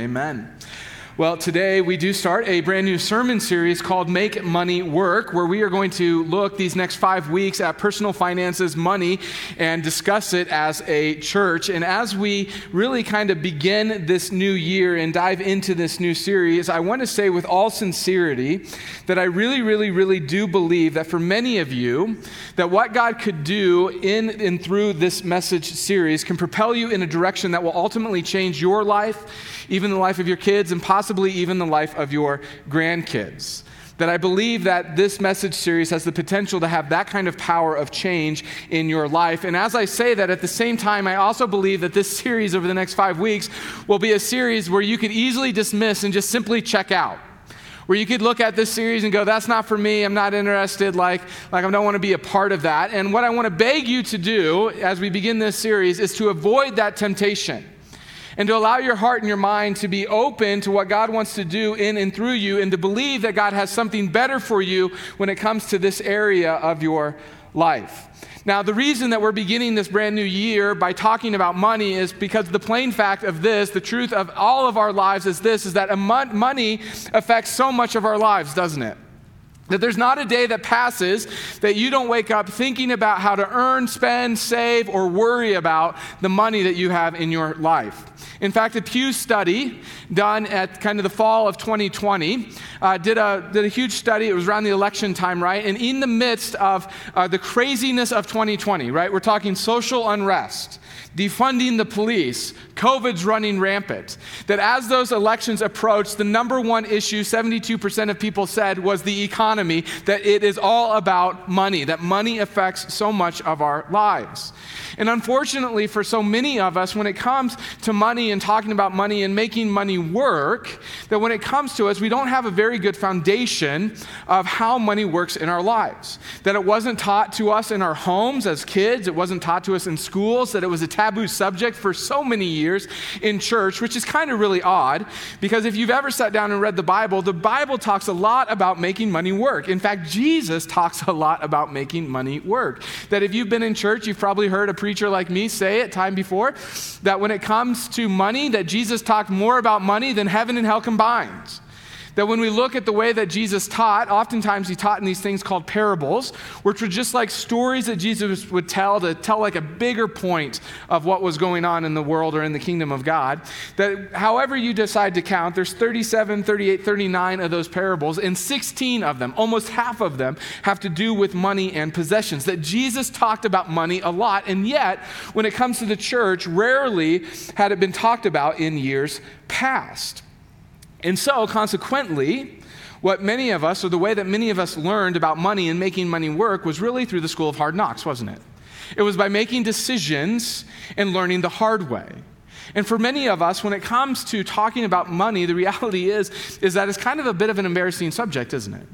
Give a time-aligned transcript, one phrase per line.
[0.00, 0.50] Amen.
[1.18, 5.44] Well, today we do start a brand new sermon series called Make Money Work, where
[5.44, 9.18] we are going to look these next five weeks at personal finances, money,
[9.58, 11.68] and discuss it as a church.
[11.68, 16.14] And as we really kind of begin this new year and dive into this new
[16.14, 18.64] series, I want to say with all sincerity
[19.04, 22.16] that I really, really, really do believe that for many of you,
[22.56, 27.02] that what God could do in and through this message series can propel you in
[27.02, 30.82] a direction that will ultimately change your life even the life of your kids, and
[30.82, 33.62] possibly even the life of your grandkids.
[33.96, 37.36] That I believe that this message series has the potential to have that kind of
[37.36, 39.44] power of change in your life.
[39.44, 42.54] And as I say that, at the same time, I also believe that this series
[42.54, 43.50] over the next five weeks
[43.86, 47.18] will be a series where you could easily dismiss and just simply check out
[47.90, 50.32] where you could look at this series and go, that's not for me, I'm not
[50.32, 52.92] interested, like, like I don't want to be a part of that.
[52.92, 56.14] And what I want to beg you to do as we begin this series is
[56.18, 57.68] to avoid that temptation
[58.40, 61.34] and to allow your heart and your mind to be open to what God wants
[61.34, 64.62] to do in and through you, and to believe that God has something better for
[64.62, 67.18] you when it comes to this area of your
[67.52, 68.06] life.
[68.46, 72.14] Now, the reason that we're beginning this brand new year by talking about money is
[72.14, 75.66] because the plain fact of this, the truth of all of our lives is this,
[75.66, 76.80] is that money
[77.12, 78.96] affects so much of our lives, doesn't it?
[79.70, 81.26] That there's not a day that passes
[81.60, 85.96] that you don't wake up thinking about how to earn, spend, save, or worry about
[86.20, 88.06] the money that you have in your life.
[88.40, 89.80] In fact, a Pew study
[90.12, 92.48] done at kind of the fall of 2020
[92.82, 94.28] uh, did, a, did a huge study.
[94.28, 95.64] It was around the election time, right?
[95.64, 99.12] And in the midst of uh, the craziness of 2020, right?
[99.12, 100.79] We're talking social unrest
[101.16, 104.16] defunding the police, COVID's running rampant.
[104.46, 109.22] That as those elections approached, the number one issue 72% of people said was the
[109.22, 114.52] economy, that it is all about money, that money affects so much of our lives.
[114.98, 118.94] And unfortunately, for so many of us, when it comes to money and talking about
[118.94, 122.50] money and making money work, that when it comes to us, we don't have a
[122.50, 123.96] very good foundation
[124.28, 126.18] of how money works in our lives.
[126.42, 129.74] That it wasn't taught to us in our homes as kids, it wasn't taught to
[129.74, 132.86] us in schools, that it was a taboo subject for so many years
[133.20, 135.04] in church, which is kind of really odd
[135.40, 138.50] because if you've ever sat down and read the Bible, the Bible talks a lot
[138.50, 139.68] about making money work.
[139.68, 142.84] In fact, Jesus talks a lot about making money work.
[143.08, 145.90] That if you've been in church, you've probably heard a preacher like me say it
[145.90, 146.54] time before
[147.02, 150.66] that when it comes to money, that Jesus talked more about money than heaven and
[150.66, 151.60] hell combined.
[152.20, 155.22] That when we look at the way that Jesus taught, oftentimes he taught in these
[155.22, 159.54] things called parables, which were just like stories that Jesus would tell to tell like
[159.54, 160.60] a bigger point
[160.90, 163.40] of what was going on in the world or in the kingdom of God.
[163.76, 169.02] That however you decide to count, there's 37, 38, 39 of those parables, and 16
[169.02, 172.44] of them, almost half of them, have to do with money and possessions.
[172.44, 174.98] That Jesus talked about money a lot, and yet
[175.32, 180.22] when it comes to the church, rarely had it been talked about in years past.
[181.02, 182.58] And so, consequently,
[183.00, 185.80] what many of us, or the way that many of us learned about money and
[185.80, 188.40] making money work, was really through the school of hard knocks, wasn't it?
[188.96, 190.64] It was by making decisions
[190.96, 192.08] and learning the hard way.
[192.74, 196.58] And for many of us, when it comes to talking about money, the reality is,
[196.60, 198.86] is that it's kind of a bit of an embarrassing subject, isn't it?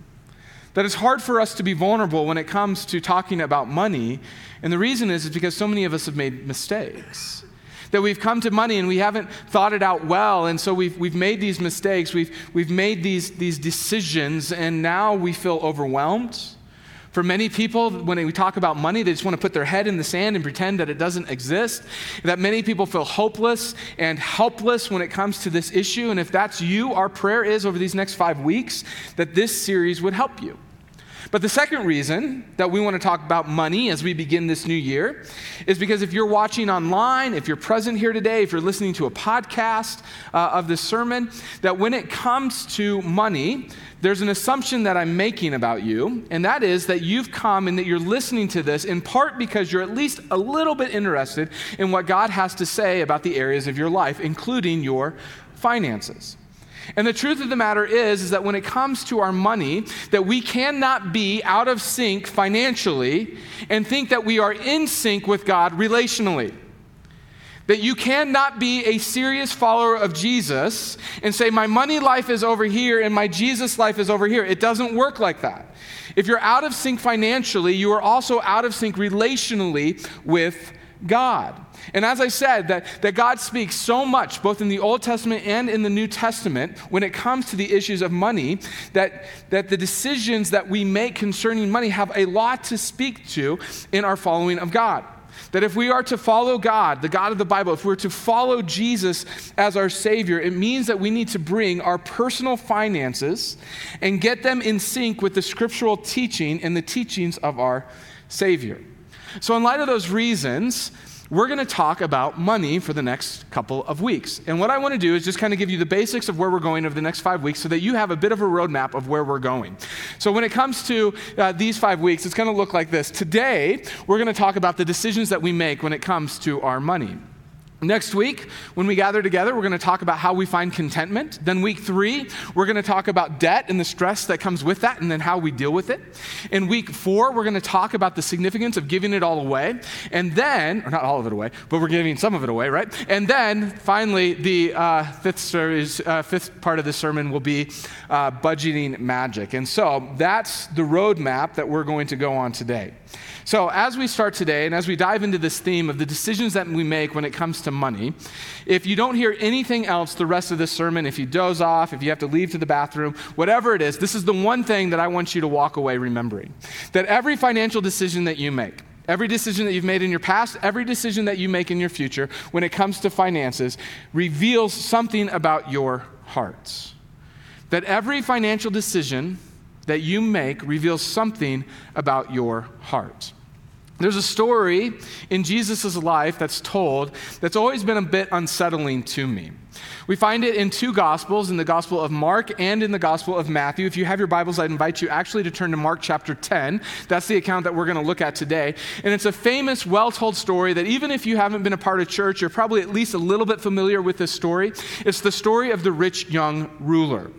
[0.74, 4.20] That it's hard for us to be vulnerable when it comes to talking about money.
[4.62, 7.45] And the reason is, is because so many of us have made mistakes
[7.90, 10.46] that we've come to money and we haven't thought it out well.
[10.46, 15.14] And so we've, we've made these mistakes, we've, we've made these, these decisions, and now
[15.14, 16.40] we feel overwhelmed.
[17.16, 19.86] For many people, when we talk about money, they just want to put their head
[19.86, 21.82] in the sand and pretend that it doesn't exist.
[22.24, 26.10] That many people feel hopeless and helpless when it comes to this issue.
[26.10, 28.84] And if that's you, our prayer is over these next five weeks
[29.16, 30.58] that this series would help you.
[31.30, 34.66] But the second reason that we want to talk about money as we begin this
[34.66, 35.24] new year
[35.66, 39.06] is because if you're watching online, if you're present here today, if you're listening to
[39.06, 41.30] a podcast uh, of this sermon,
[41.62, 43.68] that when it comes to money,
[44.02, 47.78] there's an assumption that I'm making about you, and that is that you've come and
[47.78, 51.50] that you're listening to this in part because you're at least a little bit interested
[51.78, 55.14] in what God has to say about the areas of your life, including your
[55.54, 56.36] finances.
[56.94, 59.84] And the truth of the matter is is that when it comes to our money,
[60.10, 63.38] that we cannot be out of sync financially
[63.68, 66.54] and think that we are in sync with God relationally.
[67.66, 72.44] That you cannot be a serious follower of Jesus and say, My money life is
[72.44, 74.44] over here and my Jesus life is over here.
[74.44, 75.74] It doesn't work like that.
[76.14, 80.72] If you're out of sync financially, you are also out of sync relationally with
[81.04, 81.60] God.
[81.92, 85.46] And as I said, that, that God speaks so much, both in the Old Testament
[85.46, 88.60] and in the New Testament, when it comes to the issues of money,
[88.92, 93.58] that, that the decisions that we make concerning money have a lot to speak to
[93.92, 95.04] in our following of God.
[95.52, 98.10] That if we are to follow God, the God of the Bible, if we're to
[98.10, 99.26] follow Jesus
[99.56, 103.56] as our Savior, it means that we need to bring our personal finances
[104.00, 107.84] and get them in sync with the scriptural teaching and the teachings of our
[108.28, 108.80] Savior.
[109.40, 110.92] So, in light of those reasons,
[111.28, 114.40] we're going to talk about money for the next couple of weeks.
[114.46, 116.38] And what I want to do is just kind of give you the basics of
[116.38, 118.40] where we're going over the next five weeks so that you have a bit of
[118.40, 119.76] a roadmap of where we're going.
[120.18, 123.10] So, when it comes to uh, these five weeks, it's going to look like this.
[123.10, 126.60] Today, we're going to talk about the decisions that we make when it comes to
[126.62, 127.18] our money.
[127.86, 131.38] Next week, when we gather together, we're going to talk about how we find contentment.
[131.44, 134.80] Then, week three, we're going to talk about debt and the stress that comes with
[134.80, 136.00] that, and then how we deal with it.
[136.50, 139.78] In week four, we're going to talk about the significance of giving it all away.
[140.10, 142.68] And then, or not all of it away, but we're giving some of it away,
[142.70, 142.92] right?
[143.08, 147.70] And then, finally, the uh, fifth, series, uh, fifth part of the sermon will be
[148.10, 149.54] uh, budgeting magic.
[149.54, 152.94] And so, that's the roadmap that we're going to go on today.
[153.44, 156.52] So, as we start today and as we dive into this theme of the decisions
[156.54, 158.12] that we make when it comes to money,
[158.66, 161.92] if you don't hear anything else the rest of this sermon, if you doze off,
[161.92, 164.64] if you have to leave to the bathroom, whatever it is, this is the one
[164.64, 166.52] thing that I want you to walk away remembering.
[166.92, 170.56] That every financial decision that you make, Every decision that you've made in your past,
[170.62, 173.78] every decision that you make in your future when it comes to finances
[174.12, 176.94] reveals something about your hearts.
[177.70, 179.38] That every financial decision
[179.86, 183.32] that you make reveals something about your heart.
[183.98, 184.92] There's a story
[185.30, 189.52] in Jesus' life that's told that's always been a bit unsettling to me.
[190.06, 193.36] We find it in two Gospels, in the Gospel of Mark and in the Gospel
[193.36, 193.86] of Matthew.
[193.86, 196.80] If you have your Bibles, I'd invite you actually to turn to Mark chapter 10.
[197.08, 198.74] That's the account that we're going to look at today.
[199.04, 202.00] And it's a famous, well told story that even if you haven't been a part
[202.00, 204.72] of church, you're probably at least a little bit familiar with this story.
[205.04, 207.30] It's the story of the rich young ruler.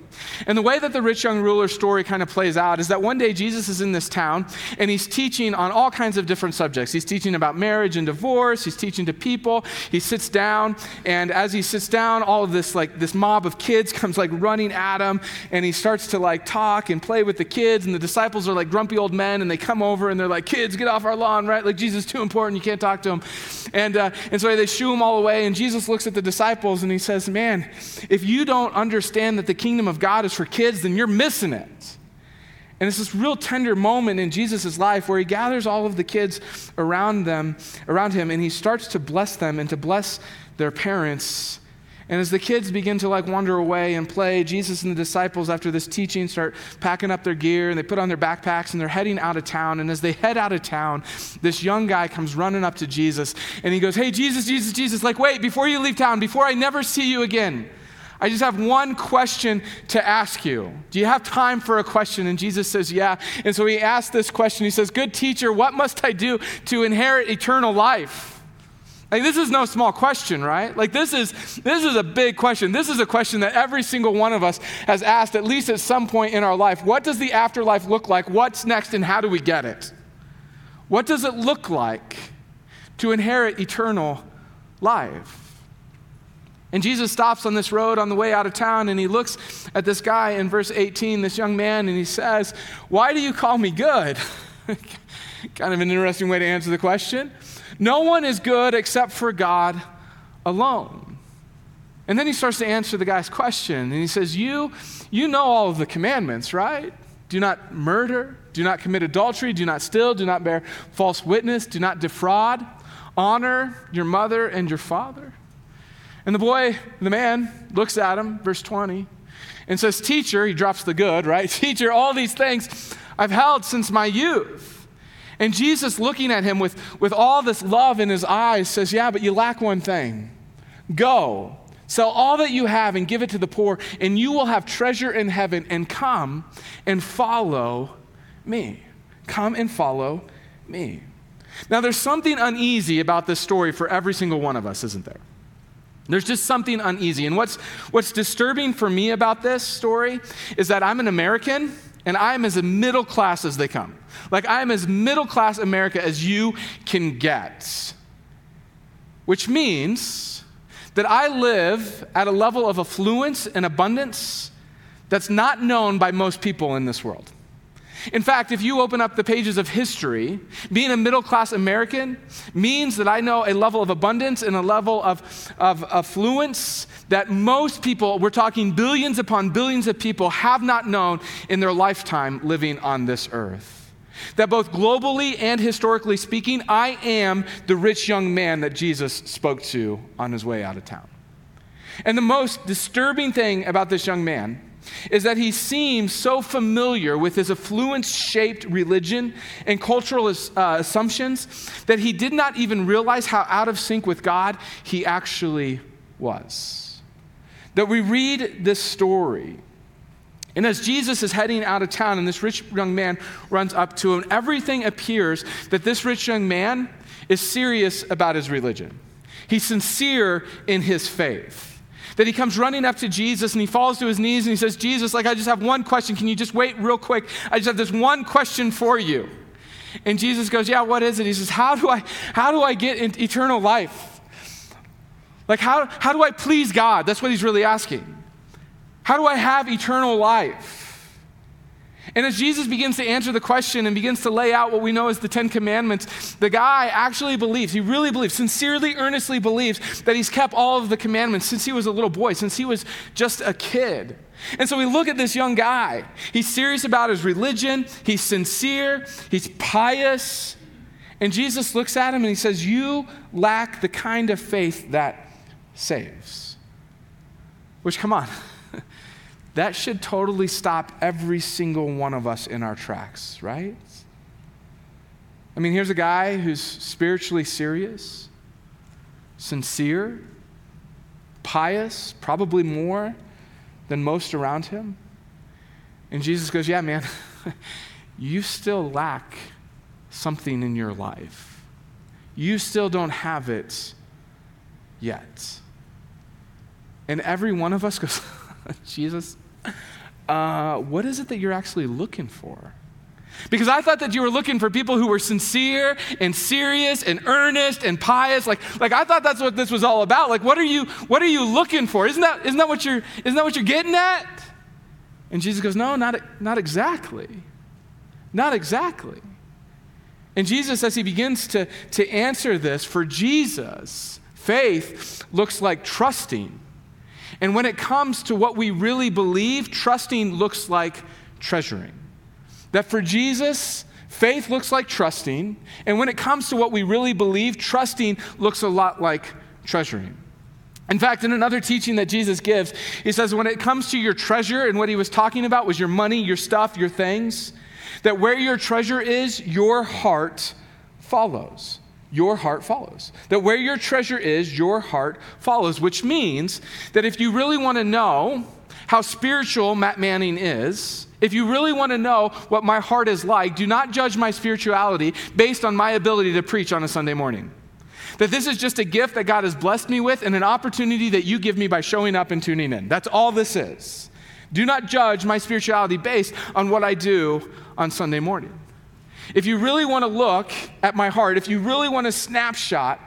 [0.45, 3.01] And the way that the rich young ruler story kind of plays out is that
[3.01, 4.45] one day Jesus is in this town
[4.77, 6.91] and he's teaching on all kinds of different subjects.
[6.91, 9.65] He's teaching about marriage and divorce, he's teaching to people.
[9.91, 10.75] He sits down,
[11.05, 14.29] and as he sits down, all of this like this mob of kids comes like
[14.33, 15.21] running at him,
[15.51, 18.53] and he starts to like talk and play with the kids, and the disciples are
[18.53, 21.15] like grumpy old men, and they come over and they're like, "Kids, get off our
[21.15, 21.65] lawn!" Right?
[21.65, 23.23] Like Jesus is too important, you can't talk to him,
[23.73, 25.45] and uh, and so they shoo him all away.
[25.45, 27.69] And Jesus looks at the disciples and he says, "Man,
[28.09, 31.53] if you don't understand that the kingdom of God is for kids, then you're missing
[31.53, 31.97] it.
[32.79, 36.03] And it's this real tender moment in Jesus' life where he gathers all of the
[36.03, 36.39] kids
[36.77, 37.57] around them,
[37.87, 40.19] around him, and he starts to bless them and to bless
[40.57, 41.59] their parents.
[42.09, 45.49] And as the kids begin to like wander away and play, Jesus and the disciples,
[45.49, 48.79] after this teaching, start packing up their gear and they put on their backpacks and
[48.79, 49.79] they're heading out of town.
[49.79, 51.03] And as they head out of town,
[51.41, 55.03] this young guy comes running up to Jesus and he goes, Hey, Jesus, Jesus, Jesus,
[55.03, 57.69] like, wait, before you leave town, before I never see you again,
[58.19, 60.71] I just have one question to ask you.
[60.89, 62.25] Do you have time for a question?
[62.27, 63.17] And Jesus says, Yeah.
[63.45, 64.63] And so he asks this question.
[64.63, 68.36] He says, Good teacher, what must I do to inherit eternal life?
[69.09, 70.75] Like this is no small question, right?
[70.75, 72.73] Like this is this is a big question.
[72.73, 75.79] This is a question that every single one of us has asked at least at
[75.79, 76.83] some point in our life.
[76.83, 78.29] What does the afterlife look like?
[78.29, 79.93] What's next and how do we get it?
[80.89, 82.17] What does it look like
[82.97, 84.23] to inherit eternal
[84.81, 85.43] life?
[86.73, 89.37] And Jesus stops on this road on the way out of town and he looks
[89.73, 92.53] at this guy in verse 18, this young man, and he says,
[92.89, 94.17] Why do you call me good?
[95.55, 97.31] kind of an interesting way to answer the question.
[97.79, 99.81] No one is good except for God
[100.45, 101.17] alone.
[102.07, 104.71] And then he starts to answer the guy's question and he says, You,
[105.11, 106.93] you know all of the commandments, right?
[107.29, 111.65] Do not murder, do not commit adultery, do not steal, do not bear false witness,
[111.65, 112.65] do not defraud,
[113.17, 115.33] honor your mother and your father.
[116.25, 119.07] And the boy, the man, looks at him, verse 20,
[119.67, 121.49] and says, Teacher, he drops the good, right?
[121.49, 124.76] Teacher, all these things I've held since my youth.
[125.39, 129.11] And Jesus, looking at him with, with all this love in his eyes, says, Yeah,
[129.11, 130.31] but you lack one thing.
[130.93, 134.45] Go, sell all that you have and give it to the poor, and you will
[134.45, 135.65] have treasure in heaven.
[135.69, 136.45] And come
[136.85, 137.95] and follow
[138.45, 138.81] me.
[139.27, 140.23] Come and follow
[140.67, 141.03] me.
[141.69, 145.19] Now, there's something uneasy about this story for every single one of us, isn't there?
[146.07, 147.25] There's just something uneasy.
[147.25, 147.55] And what's,
[147.91, 150.19] what's disturbing for me about this story
[150.55, 151.75] is that I'm an American
[152.05, 153.96] and I'm as middle class as they come.
[154.31, 157.93] Like, I'm as middle class America as you can get.
[159.25, 160.43] Which means
[160.95, 164.51] that I live at a level of affluence and abundance
[165.09, 167.31] that's not known by most people in this world.
[168.13, 170.39] In fact, if you open up the pages of history,
[170.71, 172.17] being a middle class American
[172.53, 177.29] means that I know a level of abundance and a level of, of affluence that
[177.29, 182.39] most people, we're talking billions upon billions of people, have not known in their lifetime
[182.43, 183.76] living on this earth.
[184.35, 189.61] That both globally and historically speaking, I am the rich young man that Jesus spoke
[189.63, 191.07] to on his way out of town.
[192.05, 194.61] And the most disturbing thing about this young man
[195.11, 199.33] is that he seems so familiar with his affluence shaped religion
[199.65, 201.47] and cultural uh, assumptions
[201.85, 205.79] that he did not even realize how out of sync with God he actually
[206.19, 207.01] was.
[207.75, 209.59] That we read this story
[210.57, 213.19] and as Jesus is heading out of town and this rich young man
[213.51, 216.89] runs up to him, everything appears that this rich young man
[217.29, 218.99] is serious about his religion.
[219.47, 221.79] He's sincere in his faith.
[222.15, 224.55] That he comes running up to Jesus and he falls to his knees and he
[224.57, 226.15] says, Jesus, like, I just have one question.
[226.15, 227.25] Can you just wait real quick?
[227.51, 229.29] I just have this one question for you.
[230.05, 231.27] And Jesus goes, Yeah, what is it?
[231.27, 234.21] He says, How do I, how do I get eternal life?
[235.47, 237.05] Like, how, how do I please God?
[237.05, 238.16] That's what he's really asking.
[239.07, 241.17] How do I have eternal life?
[242.13, 244.91] And as Jesus begins to answer the question and begins to lay out what we
[244.91, 250.01] know as the Ten Commandments, the guy actually believes, he really believes, sincerely, earnestly believes
[250.01, 252.65] that he's kept all of the commandments since he was a little boy, since he
[252.65, 252.83] was
[253.15, 254.17] just a kid.
[254.59, 256.03] And so we look at this young guy.
[256.33, 260.57] He's serious about his religion, he's sincere, he's pious.
[261.21, 265.31] And Jesus looks at him and he says, You lack the kind of faith that
[265.75, 266.57] saves.
[267.83, 268.27] Which, come on.
[269.57, 273.75] That should totally stop every single one of us in our tracks, right?
[275.55, 278.29] I mean, here's a guy who's spiritually serious,
[279.37, 280.23] sincere,
[281.41, 283.15] pious, probably more
[283.87, 284.95] than most around him.
[286.11, 287.03] And Jesus goes, Yeah, man,
[288.19, 289.35] you still lack
[290.11, 291.63] something in your life.
[292.35, 293.95] You still don't have it
[294.99, 295.59] yet.
[297.07, 298.21] And every one of us goes,
[298.85, 299.35] Jesus,
[300.27, 302.73] uh, what is it that you're actually looking for?
[303.49, 307.21] Because I thought that you were looking for people who were sincere and serious and
[307.27, 308.47] earnest and pious.
[308.47, 310.29] Like, like I thought that's what this was all about.
[310.29, 312.07] Like, what are you, what are you looking for?
[312.07, 314.25] Isn't that, isn't that what you're, isn't that what you're getting at?
[315.29, 317.27] And Jesus goes, No, not, not exactly.
[318.33, 319.21] Not exactly.
[320.35, 326.59] And Jesus, as he begins to, to answer this, for Jesus, faith looks like trusting
[327.39, 331.03] and when it comes to what we really believe, trusting looks like
[331.39, 331.93] treasuring.
[332.71, 335.57] That for Jesus, faith looks like trusting.
[335.85, 340.17] And when it comes to what we really believe, trusting looks a lot like treasuring.
[340.89, 344.13] In fact, in another teaching that Jesus gives, he says when it comes to your
[344.13, 347.53] treasure, and what he was talking about was your money, your stuff, your things,
[348.03, 350.53] that where your treasure is, your heart
[350.99, 351.79] follows
[352.11, 353.11] your heart follows.
[353.29, 356.61] That where your treasure is, your heart follows, which means
[356.93, 358.45] that if you really want to know
[358.87, 363.25] how spiritual Matt Manning is, if you really want to know what my heart is
[363.25, 367.13] like, do not judge my spirituality based on my ability to preach on a Sunday
[367.13, 367.51] morning.
[368.19, 371.09] That this is just a gift that God has blessed me with and an opportunity
[371.09, 372.87] that you give me by showing up and tuning in.
[372.87, 374.09] That's all this is.
[374.53, 378.57] Do not judge my spirituality based on what I do on Sunday morning.
[379.35, 380.51] If you really want to look
[380.83, 382.99] at my heart, if you really want a snapshot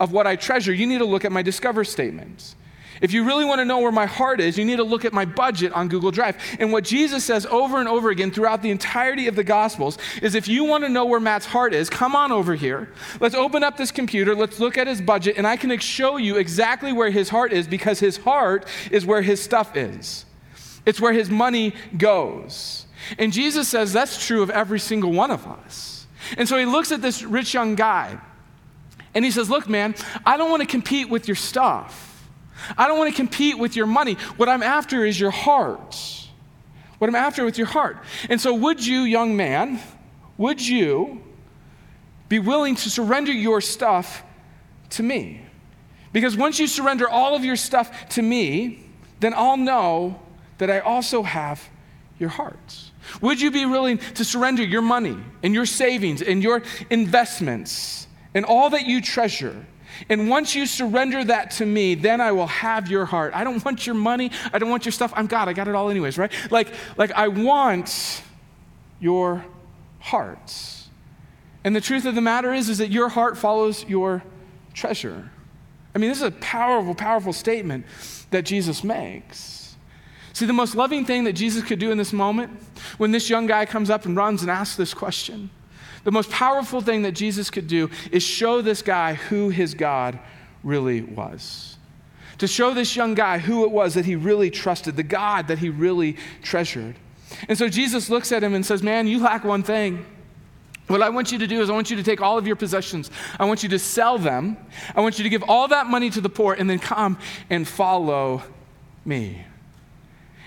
[0.00, 2.56] of what I treasure, you need to look at my Discover statements.
[3.00, 5.12] If you really want to know where my heart is, you need to look at
[5.12, 6.36] my budget on Google Drive.
[6.58, 10.34] And what Jesus says over and over again throughout the entirety of the Gospels is
[10.34, 12.92] if you want to know where Matt's heart is, come on over here.
[13.20, 16.36] Let's open up this computer, let's look at his budget, and I can show you
[16.36, 20.24] exactly where his heart is because his heart is where his stuff is.
[20.86, 22.85] It's where his money goes.
[23.18, 26.06] And Jesus says that's true of every single one of us.
[26.36, 28.18] And so he looks at this rich young guy
[29.14, 29.94] and he says, Look, man,
[30.24, 32.28] I don't want to compete with your stuff.
[32.76, 34.14] I don't want to compete with your money.
[34.36, 35.96] What I'm after is your heart.
[36.98, 37.98] What I'm after with your heart.
[38.28, 39.80] And so, would you, young man,
[40.38, 41.22] would you
[42.28, 44.22] be willing to surrender your stuff
[44.90, 45.42] to me?
[46.12, 48.84] Because once you surrender all of your stuff to me,
[49.20, 50.20] then I'll know
[50.58, 51.68] that I also have
[52.18, 52.90] your hearts.
[53.20, 58.44] Would you be willing to surrender your money and your savings and your investments and
[58.44, 59.66] all that you treasure?
[60.08, 63.32] And once you surrender that to me, then I will have your heart.
[63.34, 64.30] I don't want your money.
[64.52, 65.12] I don't want your stuff.
[65.16, 65.48] I'm God.
[65.48, 66.32] I got it all anyways, right?
[66.50, 68.22] Like, like I want
[69.00, 69.44] your
[70.00, 70.54] heart.
[71.64, 74.22] And the truth of the matter is, is that your heart follows your
[74.72, 75.30] treasure.
[75.94, 77.86] I mean, this is a powerful, powerful statement
[78.30, 79.76] that Jesus makes.
[80.32, 82.60] See, the most loving thing that Jesus could do in this moment,
[82.98, 85.50] when this young guy comes up and runs and asks this question,
[86.04, 90.18] the most powerful thing that Jesus could do is show this guy who his God
[90.62, 91.76] really was.
[92.38, 95.58] To show this young guy who it was that he really trusted, the God that
[95.58, 96.96] he really treasured.
[97.48, 100.04] And so Jesus looks at him and says, Man, you lack one thing.
[100.86, 102.54] What I want you to do is, I want you to take all of your
[102.54, 103.10] possessions.
[103.40, 104.56] I want you to sell them.
[104.94, 107.18] I want you to give all that money to the poor and then come
[107.50, 108.42] and follow
[109.04, 109.44] me.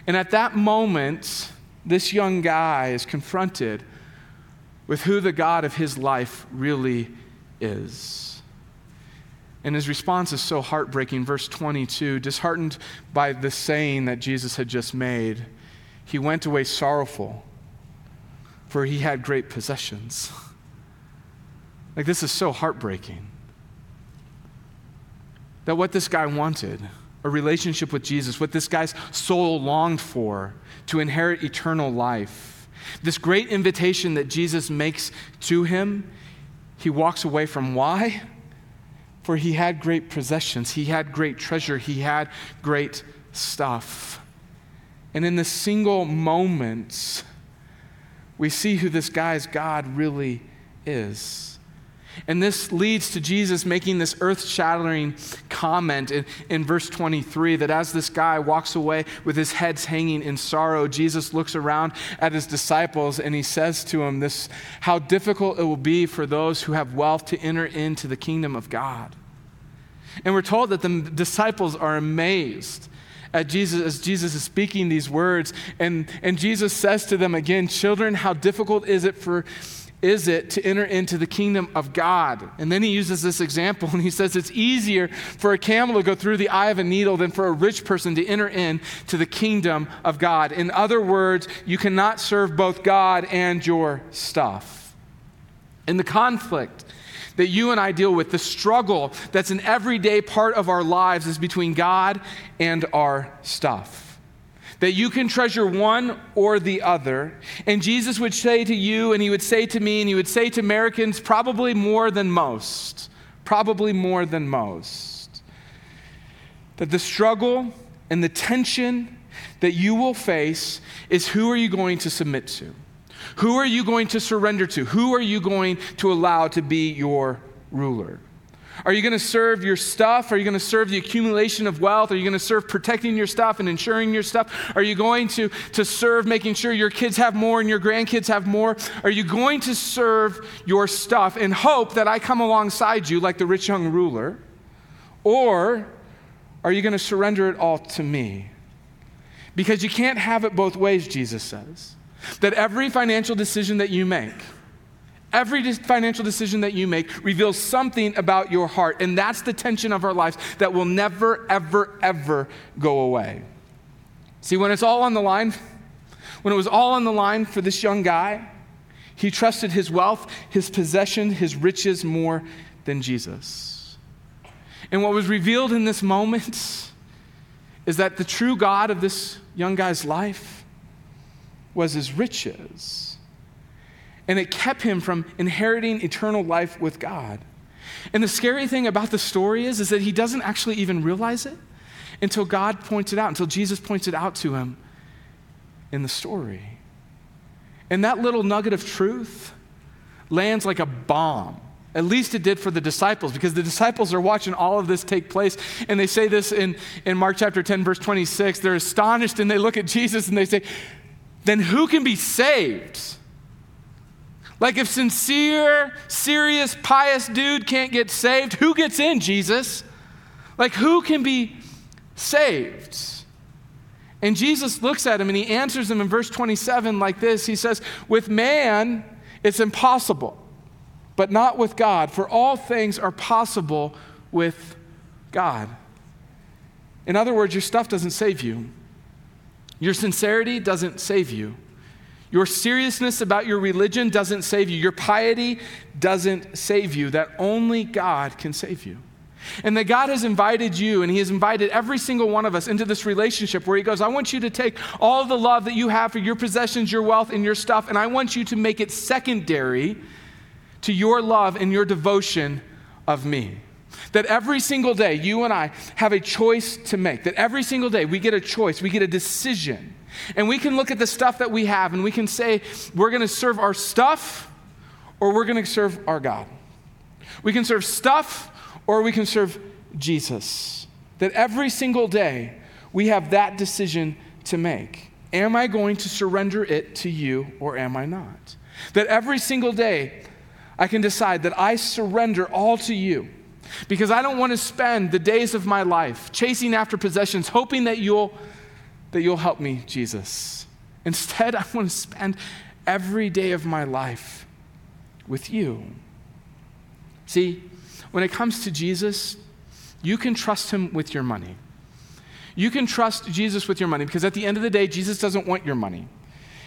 [0.08, 1.52] And at that moment,
[1.86, 3.84] this young guy is confronted
[4.88, 7.10] with who the God of his life really
[7.62, 8.42] is.
[9.64, 11.26] And his response is so heartbreaking.
[11.26, 12.78] Verse 22 disheartened
[13.14, 15.46] by the saying that Jesus had just made,
[16.06, 17.46] he went away sorrowful
[18.70, 20.32] for he had great possessions.
[21.96, 23.28] Like, this is so heartbreaking.
[25.66, 26.80] That what this guy wanted,
[27.24, 30.54] a relationship with Jesus, what this guy's soul longed for,
[30.88, 32.68] to inherit eternal life,
[33.04, 35.12] this great invitation that Jesus makes
[35.42, 36.10] to him,
[36.78, 37.76] he walks away from.
[37.76, 38.24] Why?
[39.24, 42.30] For he had great possessions, he had great treasure, he had
[42.62, 44.22] great stuff.
[45.14, 47.24] And in the single moments,
[48.38, 50.42] we see who this guy's God really
[50.86, 51.59] is.
[52.28, 55.16] And this leads to Jesus making this earth shattering
[55.50, 60.22] comment in, in verse 23 that as this guy walks away with his heads hanging
[60.22, 64.50] in sorrow, Jesus looks around at his disciples and he says to them, this,
[64.82, 68.56] How difficult it will be for those who have wealth to enter into the kingdom
[68.56, 69.16] of God.
[70.26, 72.90] And we're told that the disciples are amazed
[73.34, 75.54] at Jesus as Jesus is speaking these words.
[75.78, 79.46] And, and Jesus says to them again, Children, how difficult is it for
[80.02, 82.50] is it to enter into the kingdom of God?
[82.58, 86.04] And then he uses this example and he says it's easier for a camel to
[86.04, 89.18] go through the eye of a needle than for a rich person to enter into
[89.18, 90.54] the kingdom of God.
[90.54, 94.96] In other words, you cannot serve both God and your stuff.
[95.86, 96.86] In the conflict
[97.36, 101.28] that you and I deal with, the struggle that's an everyday part of our lives
[101.28, 102.22] is between God
[102.58, 104.09] and our stuff.
[104.80, 107.34] That you can treasure one or the other.
[107.66, 110.28] And Jesus would say to you, and he would say to me, and he would
[110.28, 113.10] say to Americans, probably more than most,
[113.44, 115.44] probably more than most,
[116.78, 117.74] that the struggle
[118.10, 119.18] and the tension
[119.60, 122.74] that you will face is who are you going to submit to?
[123.38, 124.86] Who are you going to surrender to?
[124.86, 127.40] Who are you going to allow to be your
[127.72, 128.20] ruler?
[128.86, 130.32] Are you going to serve your stuff?
[130.32, 132.12] Are you going to serve the accumulation of wealth?
[132.12, 134.72] Are you going to serve protecting your stuff and insuring your stuff?
[134.76, 138.28] Are you going to, to serve making sure your kids have more and your grandkids
[138.28, 138.78] have more?
[139.04, 143.38] Are you going to serve your stuff and hope that I come alongside you like
[143.38, 144.38] the rich young ruler?
[145.24, 145.88] Or
[146.64, 148.52] are you going to surrender it all to me?
[149.56, 151.96] Because you can't have it both ways, Jesus says.
[152.42, 154.36] That every financial decision that you make,
[155.32, 159.02] every financial decision that you make reveals something about your heart.
[159.02, 163.44] And that's the tension of our lives that will never, ever, ever go away.
[164.42, 165.54] See, when it's all on the line,
[166.42, 168.50] when it was all on the line for this young guy,
[169.16, 172.42] he trusted his wealth, his possession, his riches more
[172.86, 173.98] than Jesus.
[174.92, 176.92] And what was revealed in this moment
[177.86, 180.64] is that the true God of this young guy's life
[181.74, 183.09] was his riches.
[184.30, 187.40] And it kept him from inheriting eternal life with God.
[188.14, 191.48] And the scary thing about the story is, is that he doesn't actually even realize
[191.48, 191.58] it
[192.22, 194.78] until God points it out, until Jesus points it out to him
[195.92, 196.78] in the story.
[197.90, 199.52] And that little nugget of truth
[200.30, 201.60] lands like a bomb.
[201.96, 205.04] At least it did for the disciples, because the disciples are watching all of this
[205.04, 205.58] take place.
[205.88, 208.60] And they say this in, in Mark chapter 10, verse 26.
[208.60, 210.62] They're astonished and they look at Jesus and they say,
[211.46, 213.16] then who can be saved?
[214.60, 219.84] Like, if sincere, serious, pious dude can't get saved, who gets in, Jesus?
[220.58, 221.56] Like, who can be
[222.16, 222.98] saved?
[224.22, 227.56] And Jesus looks at him and he answers him in verse 27 like this He
[227.56, 229.06] says, With man,
[229.44, 230.38] it's impossible,
[231.16, 233.96] but not with God, for all things are possible
[234.32, 234.76] with
[235.32, 235.70] God.
[237.06, 238.70] In other words, your stuff doesn't save you.
[239.80, 241.56] Your sincerity doesn't save you.
[242.32, 244.78] Your seriousness about your religion doesn't save you.
[244.78, 245.60] Your piety
[246.00, 247.10] doesn't save you.
[247.10, 248.98] That only God can save you.
[249.64, 252.68] And that God has invited you and He has invited every single one of us
[252.68, 255.74] into this relationship where He goes, I want you to take all the love that
[255.74, 258.56] you have for your possessions, your wealth, and your stuff, and I want you to
[258.56, 259.98] make it secondary
[260.82, 262.62] to your love and your devotion
[263.08, 263.58] of me.
[264.12, 267.24] That every single day, you and I have a choice to make.
[267.24, 269.96] That every single day, we get a choice, we get a decision.
[270.36, 272.62] And we can look at the stuff that we have and we can say,
[272.96, 274.52] we're going to serve our stuff
[275.20, 276.46] or we're going to serve our God.
[277.44, 278.52] We can serve stuff
[278.88, 279.60] or we can serve
[279.98, 280.88] Jesus.
[281.20, 282.58] That every single day,
[282.94, 285.12] we have that decision to make.
[285.32, 288.56] Am I going to surrender it to you or am I not?
[288.94, 290.24] That every single day
[290.78, 293.30] I can decide that I surrender all to you
[293.88, 297.84] because I don't want to spend the days of my life chasing after possessions, hoping
[297.84, 298.34] that you'll,
[299.12, 300.66] that you'll help me, Jesus.
[301.06, 302.38] Instead, I want to spend
[302.86, 304.46] every day of my life
[305.28, 305.84] with you.
[307.26, 307.64] See,
[308.12, 309.38] when it comes to Jesus,
[310.02, 311.56] you can trust him with your money.
[312.56, 315.20] You can trust Jesus with your money because at the end of the day, Jesus
[315.20, 316.08] doesn't want your money.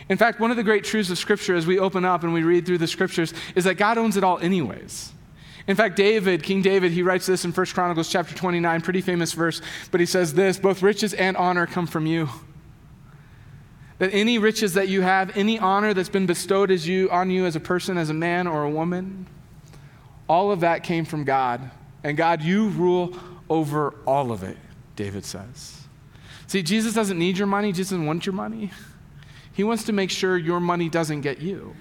[0.08, 2.42] In fact, one of the great truths of Scripture as we open up and we
[2.42, 5.12] read through the Scriptures is that God owns it all, anyways.
[5.66, 9.32] In fact, David, King David, he writes this in 1 Chronicles chapter 29, pretty famous
[9.32, 12.28] verse, but he says this both riches and honor come from you.
[13.98, 17.46] That any riches that you have, any honor that's been bestowed as you, on you
[17.46, 19.26] as a person, as a man or a woman,
[20.28, 21.70] all of that came from God.
[22.02, 23.14] And God, you rule
[23.48, 24.56] over all of it,
[24.96, 25.82] David says.
[26.48, 28.72] See, Jesus doesn't need your money, Jesus doesn't want your money.
[29.52, 31.76] He wants to make sure your money doesn't get you.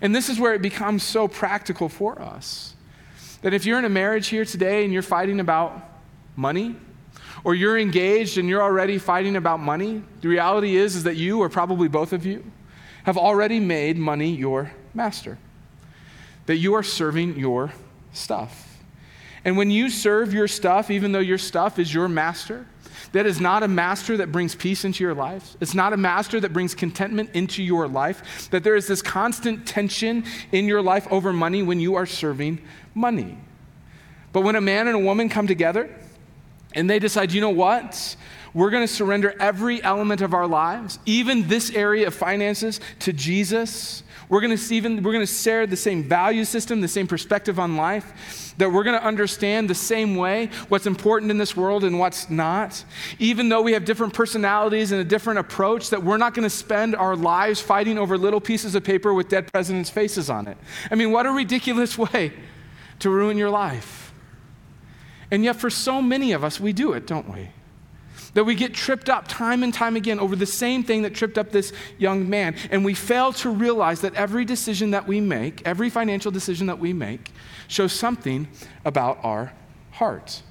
[0.00, 2.75] And this is where it becomes so practical for us.
[3.46, 5.80] That if you're in a marriage here today and you're fighting about
[6.34, 6.74] money,
[7.44, 11.38] or you're engaged and you're already fighting about money, the reality is, is that you,
[11.38, 12.42] or probably both of you,
[13.04, 15.38] have already made money your master.
[16.46, 17.72] That you are serving your
[18.12, 18.80] stuff.
[19.44, 22.66] And when you serve your stuff, even though your stuff is your master,
[23.12, 25.56] that is not a master that brings peace into your life.
[25.60, 28.50] It's not a master that brings contentment into your life.
[28.50, 32.60] That there is this constant tension in your life over money when you are serving
[32.94, 33.38] money.
[34.32, 35.88] But when a man and a woman come together
[36.74, 38.16] and they decide, you know what?
[38.52, 43.12] We're going to surrender every element of our lives, even this area of finances, to
[43.12, 44.02] Jesus.
[44.28, 47.60] We're going to even we're going to share the same value system, the same perspective
[47.60, 51.84] on life, that we're going to understand the same way what's important in this world
[51.84, 52.84] and what's not.
[53.18, 56.50] Even though we have different personalities and a different approach, that we're not going to
[56.50, 60.58] spend our lives fighting over little pieces of paper with dead presidents' faces on it.
[60.90, 62.32] I mean, what a ridiculous way
[62.98, 64.12] to ruin your life.
[65.30, 67.50] And yet, for so many of us, we do it, don't we?
[68.36, 71.38] That we get tripped up time and time again over the same thing that tripped
[71.38, 72.54] up this young man.
[72.70, 76.78] And we fail to realize that every decision that we make, every financial decision that
[76.78, 77.32] we make,
[77.66, 78.46] shows something
[78.84, 79.54] about our
[79.92, 80.42] hearts.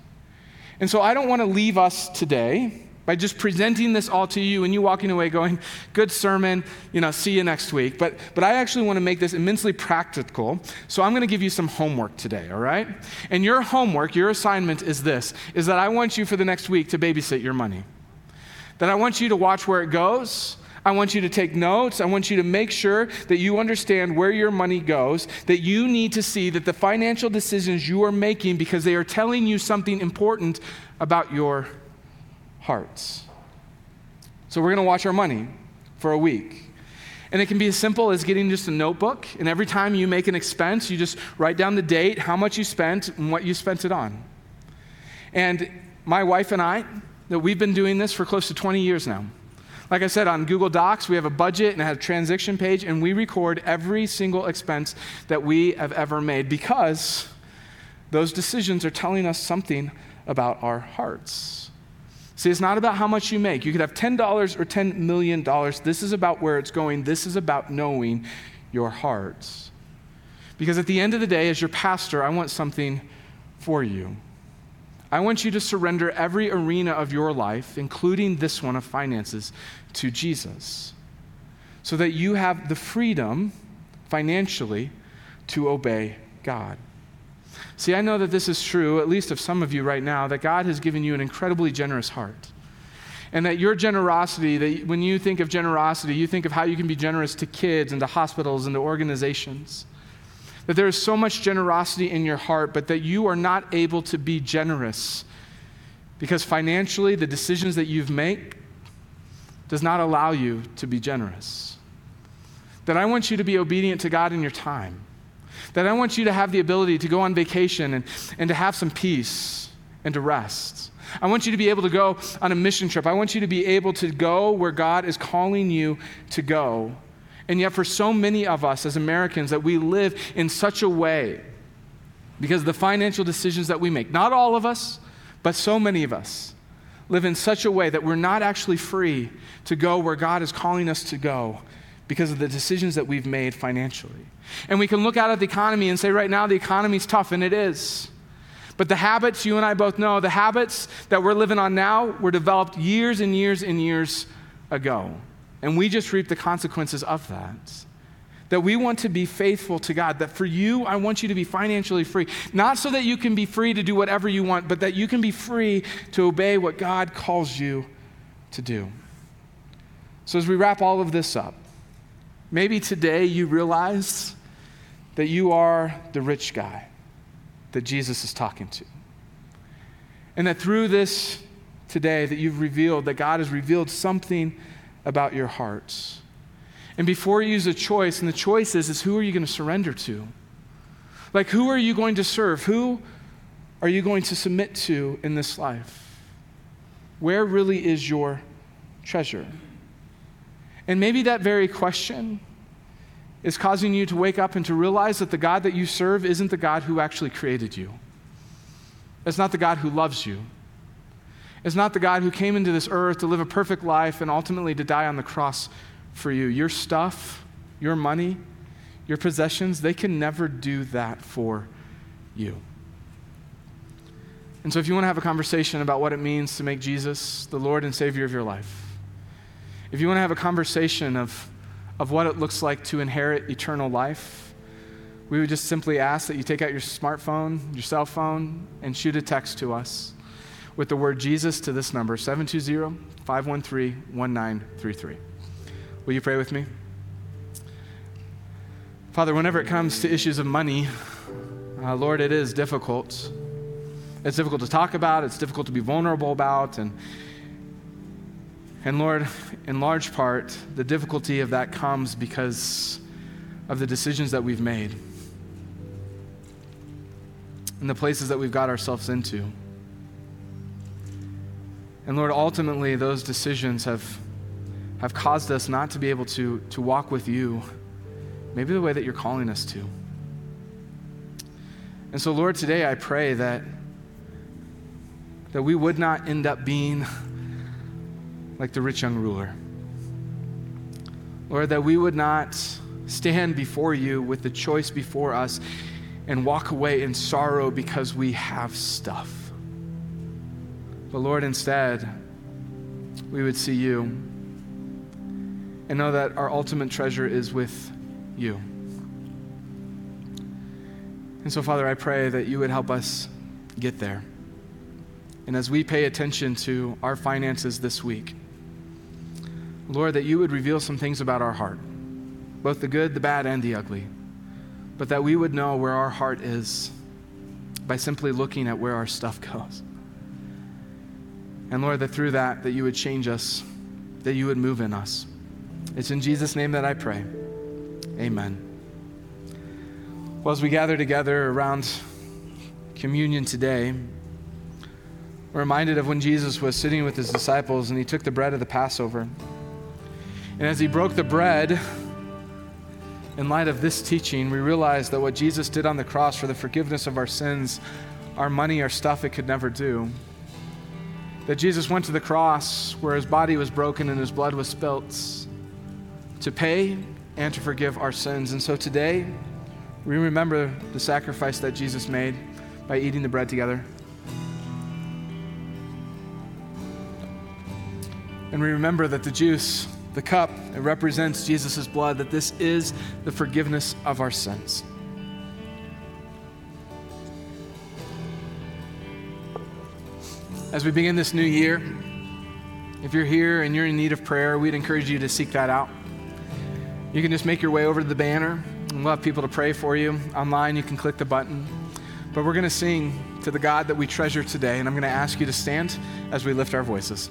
[0.80, 4.42] And so I don't want to leave us today by just presenting this all to
[4.42, 5.60] you and you walking away going,
[5.94, 7.98] good sermon, you know, see you next week.
[7.98, 10.60] But, but I actually want to make this immensely practical.
[10.88, 12.88] So I'm going to give you some homework today, all right?
[13.30, 16.70] And your homework, your assignment is this, is that I want you for the next
[16.70, 17.84] week to babysit your money.
[18.80, 20.58] That I want you to watch where it goes.
[20.84, 22.00] I want you to take notes.
[22.00, 25.88] I want you to make sure that you understand where your money goes, that you
[25.88, 29.58] need to see that the financial decisions you are making because they are telling you
[29.58, 30.60] something important
[31.00, 31.68] about your
[32.66, 33.24] hearts.
[34.50, 35.48] So we're going to watch our money
[35.98, 36.64] for a week.
[37.32, 40.08] And it can be as simple as getting just a notebook, and every time you
[40.08, 43.44] make an expense, you just write down the date, how much you spent, and what
[43.44, 44.24] you spent it on.
[45.34, 45.70] And
[46.06, 46.86] my wife and I,
[47.30, 49.26] that we've been doing this for close to 20 years now.
[49.92, 52.84] Like I said, on Google Docs, we have a budget and has a transaction page,
[52.84, 54.96] and we record every single expense
[55.28, 57.28] that we have ever made because
[58.10, 59.92] those decisions are telling us something
[60.26, 61.65] about our hearts.
[62.36, 63.66] See, it's not about how much you make.
[63.66, 64.20] You could have $10
[64.60, 65.44] or $10 million.
[65.84, 67.04] This is about where it's going.
[67.04, 68.26] This is about knowing
[68.72, 69.72] your hearts.
[70.58, 73.02] Because at the end of the day, as your pastor, I want something
[73.60, 74.16] for you.
[75.12, 79.54] I want you to surrender every arena of your life, including this one of finances,
[79.94, 80.94] to Jesus,
[81.84, 83.54] so that you have the freedom
[84.10, 84.92] financially
[85.48, 86.78] to obey God.
[87.78, 90.28] See, I know that this is true, at least of some of you right now,
[90.28, 92.52] that God has given you an incredibly generous heart.
[93.34, 96.78] And that your generosity, that when you think of generosity, you think of how you
[96.78, 99.86] can be generous to kids and to hospitals and to organizations.
[100.68, 104.02] That there is so much generosity in your heart, but that you are not able
[104.04, 105.26] to be generous
[106.18, 108.56] because financially the decisions that you've made
[109.68, 111.78] does not allow you to be generous.
[112.86, 115.05] That I want you to be obedient to God in your time
[115.76, 118.06] that I want you to have the ability to go on vacation and,
[118.40, 119.70] and to have some peace
[120.06, 120.90] and to rest.
[121.22, 123.06] I want you to be able to go on a mission trip.
[123.06, 125.98] I want you to be able to go where God is calling you
[126.32, 126.96] to go.
[127.50, 130.90] And yet, for so many of us as Americans, that we live in such a
[130.90, 131.42] way
[132.40, 135.00] because the financial decisions that we make, not all of us,
[135.44, 136.56] but so many of us,
[137.10, 139.30] live in such a way that we're not actually free
[139.66, 141.60] to go where God is calling us to go
[142.08, 144.26] because of the decisions that we've made financially.
[144.70, 147.32] And we can look out at the economy and say, right now, the economy's tough,
[147.32, 148.10] and it is.
[148.78, 152.08] But the habits, you and I both know, the habits that we're living on now
[152.20, 154.28] were developed years and years and years
[154.70, 155.14] ago.
[155.62, 157.86] And we just reap the consequences of that.
[158.50, 160.20] That we want to be faithful to God.
[160.20, 162.28] That for you, I want you to be financially free.
[162.54, 165.08] Not so that you can be free to do whatever you want, but that you
[165.08, 167.86] can be free to obey what God calls you
[168.52, 168.92] to do.
[170.26, 171.56] So, as we wrap all of this up,
[172.56, 174.34] maybe today you realize
[175.16, 176.88] that you are the rich guy
[177.74, 178.86] that Jesus is talking to.
[180.38, 181.44] And that through this
[181.90, 184.58] today that you've revealed, that God has revealed something
[185.04, 186.22] about your hearts.
[186.98, 189.46] And before you use a choice, and the choice is, is who are you going
[189.46, 190.26] to surrender to?
[191.34, 192.64] Like, who are you going to serve?
[192.64, 193.02] Who
[193.82, 196.22] are you going to submit to in this life?
[197.20, 198.42] Where really is your
[199.04, 199.46] treasure?
[200.88, 202.40] And maybe that very question
[203.46, 206.26] is causing you to wake up and to realize that the God that you serve
[206.26, 207.94] isn't the God who actually created you.
[209.24, 210.40] It's not the God who loves you.
[211.64, 214.32] It's not the God who came into this earth to live a perfect life and
[214.32, 215.70] ultimately to die on the cross
[216.14, 216.48] for you.
[216.48, 217.46] Your stuff,
[217.80, 218.38] your money,
[219.06, 221.68] your possessions, they can never do that for
[222.36, 222.60] you.
[224.64, 226.80] And so, if you want to have a conversation about what it means to make
[226.80, 228.98] Jesus the Lord and Savior of your life,
[229.92, 231.48] if you want to have a conversation of,
[232.00, 234.54] of what it looks like to inherit eternal life,
[235.30, 238.96] we would just simply ask that you take out your smartphone, your cell phone, and
[238.96, 240.14] shoot a text to us
[240.76, 245.18] with the word Jesus to this number, 720 513 1933.
[246.06, 246.66] Will you pray with me?
[249.12, 250.88] Father, whenever it comes to issues of money,
[251.82, 253.32] uh, Lord, it is difficult.
[254.24, 256.92] It's difficult to talk about, it's difficult to be vulnerable about, and
[258.86, 259.28] and Lord,
[259.66, 263.00] in large part, the difficulty of that comes because
[263.68, 264.96] of the decisions that we've made
[267.82, 269.44] and the places that we've got ourselves into.
[272.06, 274.20] And Lord, ultimately, those decisions have,
[275.02, 277.64] have caused us not to be able to, to walk with you,
[278.54, 279.84] maybe the way that you're calling us to.
[282.12, 283.64] And so, Lord, today I pray that,
[285.54, 287.06] that we would not end up being
[288.58, 289.54] like the rich young ruler.
[291.50, 292.56] Lord, that we would not
[293.08, 295.60] stand before you with the choice before us
[296.28, 299.52] and walk away in sorrow because we have stuff.
[301.12, 302.08] But Lord, instead,
[303.32, 304.02] we would see you
[305.88, 307.92] and know that our ultimate treasure is with
[308.36, 308.56] you.
[311.44, 313.30] And so, Father, I pray that you would help us
[313.80, 314.24] get there.
[315.46, 318.36] And as we pay attention to our finances this week,
[319.88, 321.80] Lord, that you would reveal some things about our heart,
[322.64, 324.06] both the good, the bad, and the ugly,
[324.98, 326.92] but that we would know where our heart is
[327.86, 329.84] by simply looking at where our stuff goes.
[331.72, 333.64] And Lord, that through that, that you would change us,
[334.20, 335.28] that you would move in us.
[335.96, 337.24] It's in Jesus' name that I pray.
[338.20, 338.62] Amen.
[340.44, 341.90] Well, as we gather together around
[342.96, 343.94] communion today,
[345.54, 348.54] we're reminded of when Jesus was sitting with his disciples and he took the bread
[348.54, 349.28] of the Passover.
[350.58, 351.80] And as he broke the bread,
[353.38, 356.48] in light of this teaching, we realize that what Jesus did on the cross for
[356.48, 357.82] the forgiveness of our sins,
[358.38, 360.10] our money, our stuff, it could never do.
[361.48, 364.70] That Jesus went to the cross where his body was broken and his blood was
[364.70, 365.04] spilt
[366.40, 366.98] to pay
[367.36, 368.54] and to forgive our sins.
[368.54, 369.26] And so today,
[370.06, 372.36] we remember the sacrifice that Jesus made
[372.88, 373.84] by eating the bread together.
[378.54, 382.94] And we remember that the juice the cup, it represents Jesus' blood, that this is
[383.24, 384.84] the forgiveness of our sins.
[390.72, 391.82] As we begin this new year,
[393.04, 395.70] if you're here and you're in need of prayer, we'd encourage you to seek that
[395.70, 395.90] out.
[397.14, 399.48] You can just make your way over to the banner, and we'll have people to
[399.48, 400.20] pray for you.
[400.36, 401.66] Online, you can click the button.
[402.34, 405.04] But we're going to sing to the God that we treasure today, and I'm going
[405.04, 405.98] to ask you to stand
[406.32, 407.30] as we lift our voices.